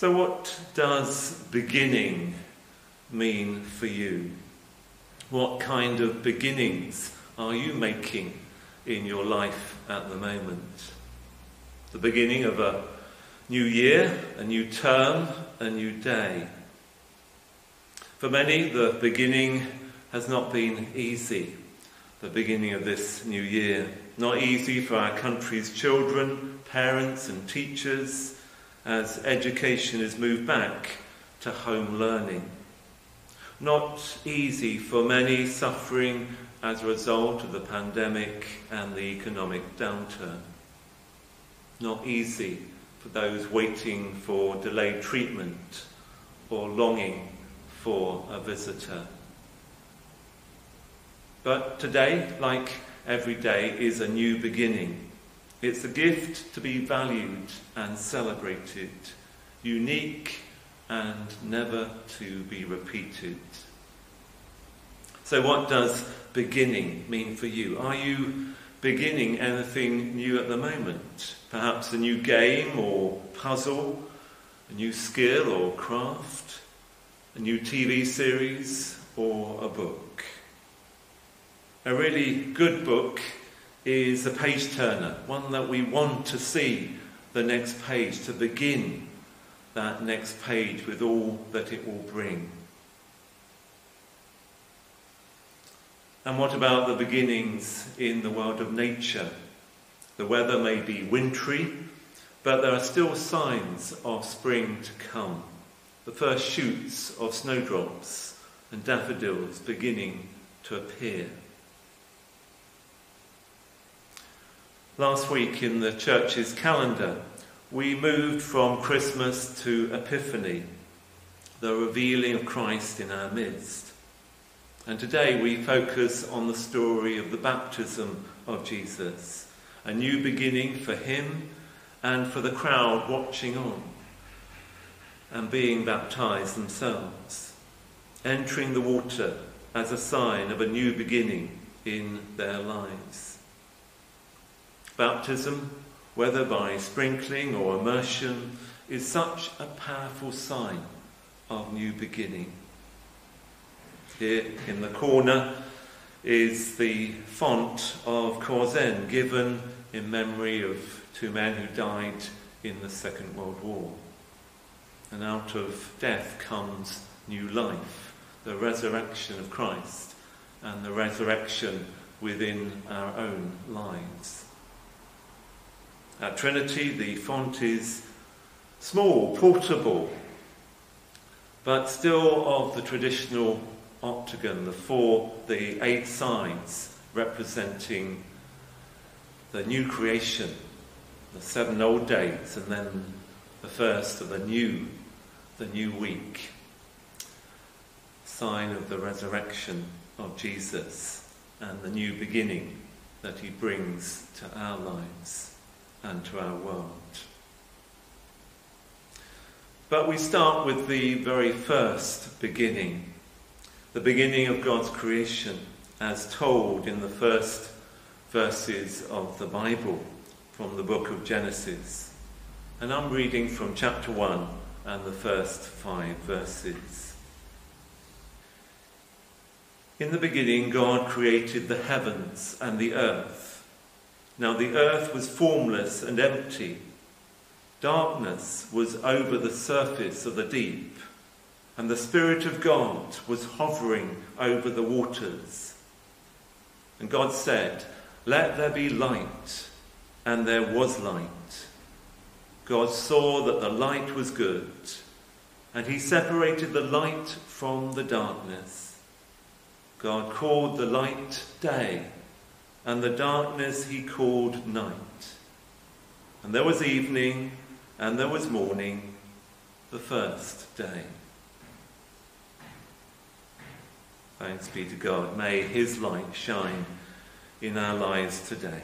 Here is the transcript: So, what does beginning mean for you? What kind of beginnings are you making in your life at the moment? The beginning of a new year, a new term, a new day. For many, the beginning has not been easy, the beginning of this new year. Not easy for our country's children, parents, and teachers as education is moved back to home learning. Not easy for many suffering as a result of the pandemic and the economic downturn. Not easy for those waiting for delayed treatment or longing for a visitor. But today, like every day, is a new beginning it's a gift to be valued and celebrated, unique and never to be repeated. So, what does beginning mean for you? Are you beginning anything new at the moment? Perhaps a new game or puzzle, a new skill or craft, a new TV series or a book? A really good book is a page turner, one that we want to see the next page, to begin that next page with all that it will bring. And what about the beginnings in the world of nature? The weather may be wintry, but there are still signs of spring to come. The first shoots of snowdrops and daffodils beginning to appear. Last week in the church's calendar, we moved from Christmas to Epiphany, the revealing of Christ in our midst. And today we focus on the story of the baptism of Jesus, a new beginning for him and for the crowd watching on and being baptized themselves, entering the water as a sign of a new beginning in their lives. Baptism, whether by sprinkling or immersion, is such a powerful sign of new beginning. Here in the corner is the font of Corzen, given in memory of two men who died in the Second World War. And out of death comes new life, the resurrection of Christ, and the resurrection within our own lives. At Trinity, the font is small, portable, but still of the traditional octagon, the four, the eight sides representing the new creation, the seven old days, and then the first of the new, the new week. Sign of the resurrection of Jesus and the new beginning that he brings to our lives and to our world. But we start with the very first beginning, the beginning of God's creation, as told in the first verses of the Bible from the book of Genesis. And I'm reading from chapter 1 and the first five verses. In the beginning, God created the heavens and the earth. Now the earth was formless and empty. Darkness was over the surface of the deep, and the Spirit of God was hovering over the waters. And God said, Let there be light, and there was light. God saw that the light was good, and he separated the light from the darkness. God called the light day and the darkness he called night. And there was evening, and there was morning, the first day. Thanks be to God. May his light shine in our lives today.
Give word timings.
So, 0.00 0.10
what 0.10 0.58
does 0.72 1.34
beginning 1.50 2.32
mean 3.10 3.60
for 3.60 3.84
you? 3.84 4.30
What 5.28 5.60
kind 5.60 6.00
of 6.00 6.22
beginnings 6.22 7.14
are 7.36 7.54
you 7.54 7.74
making 7.74 8.32
in 8.86 9.04
your 9.04 9.26
life 9.26 9.76
at 9.90 10.08
the 10.08 10.16
moment? 10.16 10.92
The 11.92 11.98
beginning 11.98 12.44
of 12.44 12.60
a 12.60 12.82
new 13.50 13.62
year, 13.62 14.18
a 14.38 14.42
new 14.42 14.70
term, 14.70 15.28
a 15.58 15.68
new 15.68 15.92
day. 15.92 16.48
For 18.16 18.30
many, 18.30 18.70
the 18.70 18.96
beginning 19.02 19.66
has 20.12 20.30
not 20.30 20.50
been 20.50 20.86
easy, 20.94 21.56
the 22.22 22.30
beginning 22.30 22.72
of 22.72 22.86
this 22.86 23.26
new 23.26 23.42
year. 23.42 23.86
Not 24.16 24.38
easy 24.38 24.80
for 24.80 24.96
our 24.96 25.14
country's 25.18 25.74
children, 25.74 26.60
parents, 26.70 27.28
and 27.28 27.46
teachers 27.46 28.39
as 28.84 29.24
education 29.24 30.00
is 30.00 30.18
moved 30.18 30.46
back 30.46 30.90
to 31.40 31.50
home 31.50 31.98
learning. 31.98 32.48
Not 33.58 34.18
easy 34.24 34.78
for 34.78 35.04
many 35.04 35.46
suffering 35.46 36.28
as 36.62 36.82
a 36.82 36.86
result 36.86 37.44
of 37.44 37.52
the 37.52 37.60
pandemic 37.60 38.46
and 38.70 38.94
the 38.94 39.00
economic 39.00 39.76
downturn. 39.76 40.40
Not 41.80 42.06
easy 42.06 42.58
for 43.00 43.08
those 43.08 43.50
waiting 43.50 44.14
for 44.14 44.56
delayed 44.56 45.02
treatment 45.02 45.86
or 46.48 46.68
longing 46.68 47.28
for 47.82 48.26
a 48.30 48.40
visitor. 48.40 49.06
But 51.42 51.80
today, 51.80 52.30
like 52.40 52.72
every 53.06 53.34
day, 53.34 53.74
is 53.78 54.00
a 54.00 54.08
new 54.08 54.38
beginning 54.38 55.09
it's 55.62 55.84
a 55.84 55.88
gift 55.88 56.54
to 56.54 56.60
be 56.60 56.84
valued 56.84 57.50
and 57.76 57.98
celebrated, 57.98 58.90
unique 59.62 60.40
and 60.88 61.26
never 61.42 61.90
to 62.18 62.42
be 62.44 62.64
repeated. 62.64 63.38
So, 65.24 65.46
what 65.46 65.68
does 65.68 66.08
beginning 66.32 67.04
mean 67.08 67.36
for 67.36 67.46
you? 67.46 67.78
Are 67.78 67.94
you 67.94 68.54
beginning 68.80 69.38
anything 69.38 70.16
new 70.16 70.38
at 70.38 70.48
the 70.48 70.56
moment? 70.56 71.36
Perhaps 71.50 71.92
a 71.92 71.98
new 71.98 72.20
game 72.20 72.78
or 72.78 73.20
puzzle, 73.34 74.02
a 74.70 74.72
new 74.72 74.92
skill 74.92 75.52
or 75.52 75.72
craft, 75.72 76.60
a 77.36 77.38
new 77.38 77.60
TV 77.60 78.06
series 78.06 78.98
or 79.16 79.62
a 79.62 79.68
book? 79.68 80.24
A 81.84 81.94
really 81.94 82.44
good 82.52 82.84
book 82.84 83.20
is 83.84 84.26
a 84.26 84.30
page 84.30 84.74
turner, 84.74 85.16
one 85.26 85.52
that 85.52 85.68
we 85.68 85.82
want 85.82 86.26
to 86.26 86.38
see 86.38 86.96
the 87.32 87.42
next 87.42 87.82
page, 87.84 88.24
to 88.26 88.32
begin 88.32 89.06
that 89.74 90.02
next 90.02 90.42
page 90.42 90.86
with 90.86 91.00
all 91.00 91.38
that 91.52 91.72
it 91.72 91.86
will 91.86 92.04
bring. 92.12 92.50
And 96.24 96.38
what 96.38 96.54
about 96.54 96.86
the 96.86 96.96
beginnings 96.96 97.88
in 97.98 98.22
the 98.22 98.30
world 98.30 98.60
of 98.60 98.72
nature? 98.72 99.30
The 100.16 100.26
weather 100.26 100.58
may 100.58 100.82
be 100.82 101.04
wintry, 101.04 101.72
but 102.42 102.60
there 102.60 102.72
are 102.72 102.80
still 102.80 103.14
signs 103.14 103.92
of 104.04 104.24
spring 104.24 104.78
to 104.82 104.92
come. 105.08 105.42
The 106.04 106.12
first 106.12 106.46
shoots 106.46 107.16
of 107.18 107.34
snowdrops 107.34 108.38
and 108.70 108.84
daffodils 108.84 109.60
beginning 109.60 110.28
to 110.64 110.76
appear. 110.76 111.30
Last 115.00 115.30
week 115.30 115.62
in 115.62 115.80
the 115.80 115.94
church's 115.94 116.52
calendar, 116.52 117.22
we 117.70 117.94
moved 117.94 118.42
from 118.42 118.82
Christmas 118.82 119.62
to 119.62 119.88
Epiphany, 119.94 120.64
the 121.60 121.74
revealing 121.74 122.34
of 122.34 122.44
Christ 122.44 123.00
in 123.00 123.10
our 123.10 123.30
midst. 123.30 123.94
And 124.86 125.00
today 125.00 125.40
we 125.40 125.56
focus 125.56 126.28
on 126.28 126.48
the 126.48 126.54
story 126.54 127.16
of 127.16 127.30
the 127.30 127.38
baptism 127.38 128.26
of 128.46 128.66
Jesus, 128.66 129.50
a 129.86 129.94
new 129.94 130.22
beginning 130.22 130.74
for 130.74 130.94
him 130.94 131.48
and 132.02 132.26
for 132.26 132.42
the 132.42 132.52
crowd 132.52 133.08
watching 133.08 133.56
on 133.56 133.82
and 135.30 135.50
being 135.50 135.86
baptized 135.86 136.56
themselves, 136.56 137.54
entering 138.22 138.74
the 138.74 138.82
water 138.82 139.38
as 139.74 139.92
a 139.92 139.96
sign 139.96 140.50
of 140.50 140.60
a 140.60 140.66
new 140.66 140.94
beginning 140.94 141.58
in 141.86 142.20
their 142.36 142.58
lives. 142.58 143.39
Baptism, 145.00 145.70
whether 146.14 146.44
by 146.44 146.76
sprinkling 146.76 147.54
or 147.54 147.78
immersion, 147.78 148.58
is 148.86 149.08
such 149.08 149.50
a 149.58 149.64
powerful 149.64 150.30
sign 150.30 150.82
of 151.48 151.72
new 151.72 151.94
beginning. 151.94 152.52
Here 154.18 154.44
in 154.68 154.82
the 154.82 154.88
corner 154.88 155.54
is 156.22 156.76
the 156.76 157.12
font 157.12 157.96
of 158.04 158.40
Corzen, 158.40 159.08
given 159.08 159.62
in 159.94 160.10
memory 160.10 160.62
of 160.62 161.02
two 161.14 161.30
men 161.30 161.56
who 161.56 161.74
died 161.74 162.22
in 162.62 162.82
the 162.82 162.90
Second 162.90 163.34
World 163.34 163.62
War. 163.62 163.94
And 165.10 165.24
out 165.24 165.54
of 165.54 165.94
death 165.98 166.38
comes 166.40 167.06
new 167.26 167.48
life, 167.48 168.12
the 168.44 168.54
resurrection 168.54 169.38
of 169.38 169.48
Christ, 169.48 170.14
and 170.62 170.84
the 170.84 170.92
resurrection 170.92 171.86
within 172.20 172.82
our 172.90 173.16
own 173.16 173.52
lives. 173.66 174.44
At 176.20 176.36
Trinity, 176.36 176.90
the 176.90 177.16
font 177.16 177.62
is 177.62 178.02
small, 178.78 179.34
portable, 179.38 180.10
but 181.64 181.86
still 181.86 182.46
of 182.46 182.74
the 182.74 182.82
traditional 182.82 183.58
octagon, 184.02 184.66
the 184.66 184.72
four, 184.72 185.32
the 185.46 185.82
eight 185.82 186.06
sides 186.06 186.94
representing 187.14 188.22
the 189.52 189.64
new 189.64 189.88
creation, 189.88 190.54
the 191.32 191.40
seven 191.40 191.80
old 191.80 192.06
days, 192.06 192.54
and 192.58 192.66
then 192.66 193.14
the 193.62 193.68
first 193.68 194.20
of 194.20 194.28
the 194.28 194.38
new, 194.40 194.88
the 195.56 195.66
new 195.66 195.90
week. 195.92 196.50
Sign 198.26 198.72
of 198.72 198.90
the 198.90 198.98
resurrection 198.98 199.86
of 200.18 200.36
Jesus 200.36 201.26
and 201.60 201.80
the 201.80 201.90
new 201.90 202.12
beginning 202.12 202.76
that 203.22 203.38
he 203.38 203.48
brings 203.48 204.26
to 204.36 204.58
our 204.58 204.78
lives 204.78 205.54
and 206.02 206.24
to 206.26 206.40
our 206.40 206.56
world. 206.56 206.90
But 209.88 210.08
we 210.08 210.18
start 210.18 210.66
with 210.66 210.86
the 210.86 211.14
very 211.14 211.52
first 211.52 212.40
beginning, 212.40 213.12
the 213.92 214.00
beginning 214.00 214.46
of 214.46 214.62
God's 214.62 214.88
creation, 214.88 215.58
as 216.00 216.32
told 216.32 216.86
in 216.86 217.00
the 217.00 217.08
first 217.08 217.70
verses 218.30 219.04
of 219.10 219.38
the 219.38 219.46
Bible 219.46 219.98
from 220.52 220.76
the 220.76 220.82
book 220.82 221.10
of 221.10 221.24
Genesis. 221.24 222.14
And 222.80 222.92
I'm 222.92 223.10
reading 223.10 223.48
from 223.48 223.74
chapter 223.74 224.12
1 224.12 224.46
and 224.86 225.04
the 225.04 225.12
first 225.12 225.60
five 225.62 226.16
verses. 226.18 227.14
In 229.98 230.12
the 230.12 230.18
beginning, 230.18 230.70
God 230.70 231.10
created 231.10 231.68
the 231.68 231.82
heavens 231.82 232.56
and 232.60 232.78
the 232.78 232.94
earth. 232.94 233.49
Now 234.40 234.54
the 234.54 234.74
earth 234.74 235.12
was 235.12 235.28
formless 235.28 236.02
and 236.02 236.18
empty. 236.18 236.78
Darkness 237.82 238.66
was 238.72 238.96
over 239.04 239.36
the 239.36 239.52
surface 239.52 240.24
of 240.24 240.34
the 240.34 240.44
deep, 240.44 240.96
and 241.76 241.90
the 241.90 241.96
Spirit 241.96 242.46
of 242.46 242.62
God 242.62 243.18
was 243.28 243.44
hovering 243.44 244.16
over 244.38 244.70
the 244.70 244.82
waters. 244.82 245.74
And 246.98 247.10
God 247.10 247.34
said, 247.34 247.84
Let 248.24 248.56
there 248.56 248.70
be 248.70 248.88
light, 248.88 249.68
and 250.24 250.48
there 250.48 250.74
was 250.74 250.98
light. 251.00 251.66
God 252.64 252.88
saw 252.88 253.44
that 253.44 253.60
the 253.60 253.68
light 253.68 254.14
was 254.14 254.30
good, 254.30 254.72
and 255.74 255.86
he 255.86 255.98
separated 255.98 256.72
the 256.72 256.80
light 256.80 257.28
from 257.28 257.92
the 257.92 258.04
darkness. 258.04 258.98
God 259.98 260.32
called 260.32 260.78
the 260.78 260.86
light 260.86 261.44
day 261.60 262.06
and 262.84 263.02
the 263.02 263.10
darkness 263.10 263.88
he 263.88 264.02
called 264.02 264.66
night. 264.66 264.94
And 266.42 266.54
there 266.54 266.64
was 266.64 266.82
evening, 266.82 267.52
and 267.98 268.18
there 268.18 268.28
was 268.28 268.48
morning, 268.48 269.14
the 269.90 269.98
first 269.98 270.74
day. 270.76 271.04
Thanks 274.38 274.68
be 274.68 274.86
to 274.86 274.94
God. 274.94 275.36
May 275.36 275.62
his 275.62 275.98
light 275.98 276.34
shine 276.34 276.86
in 277.60 277.76
our 277.76 277.94
lives 277.94 278.48
today. 278.48 278.82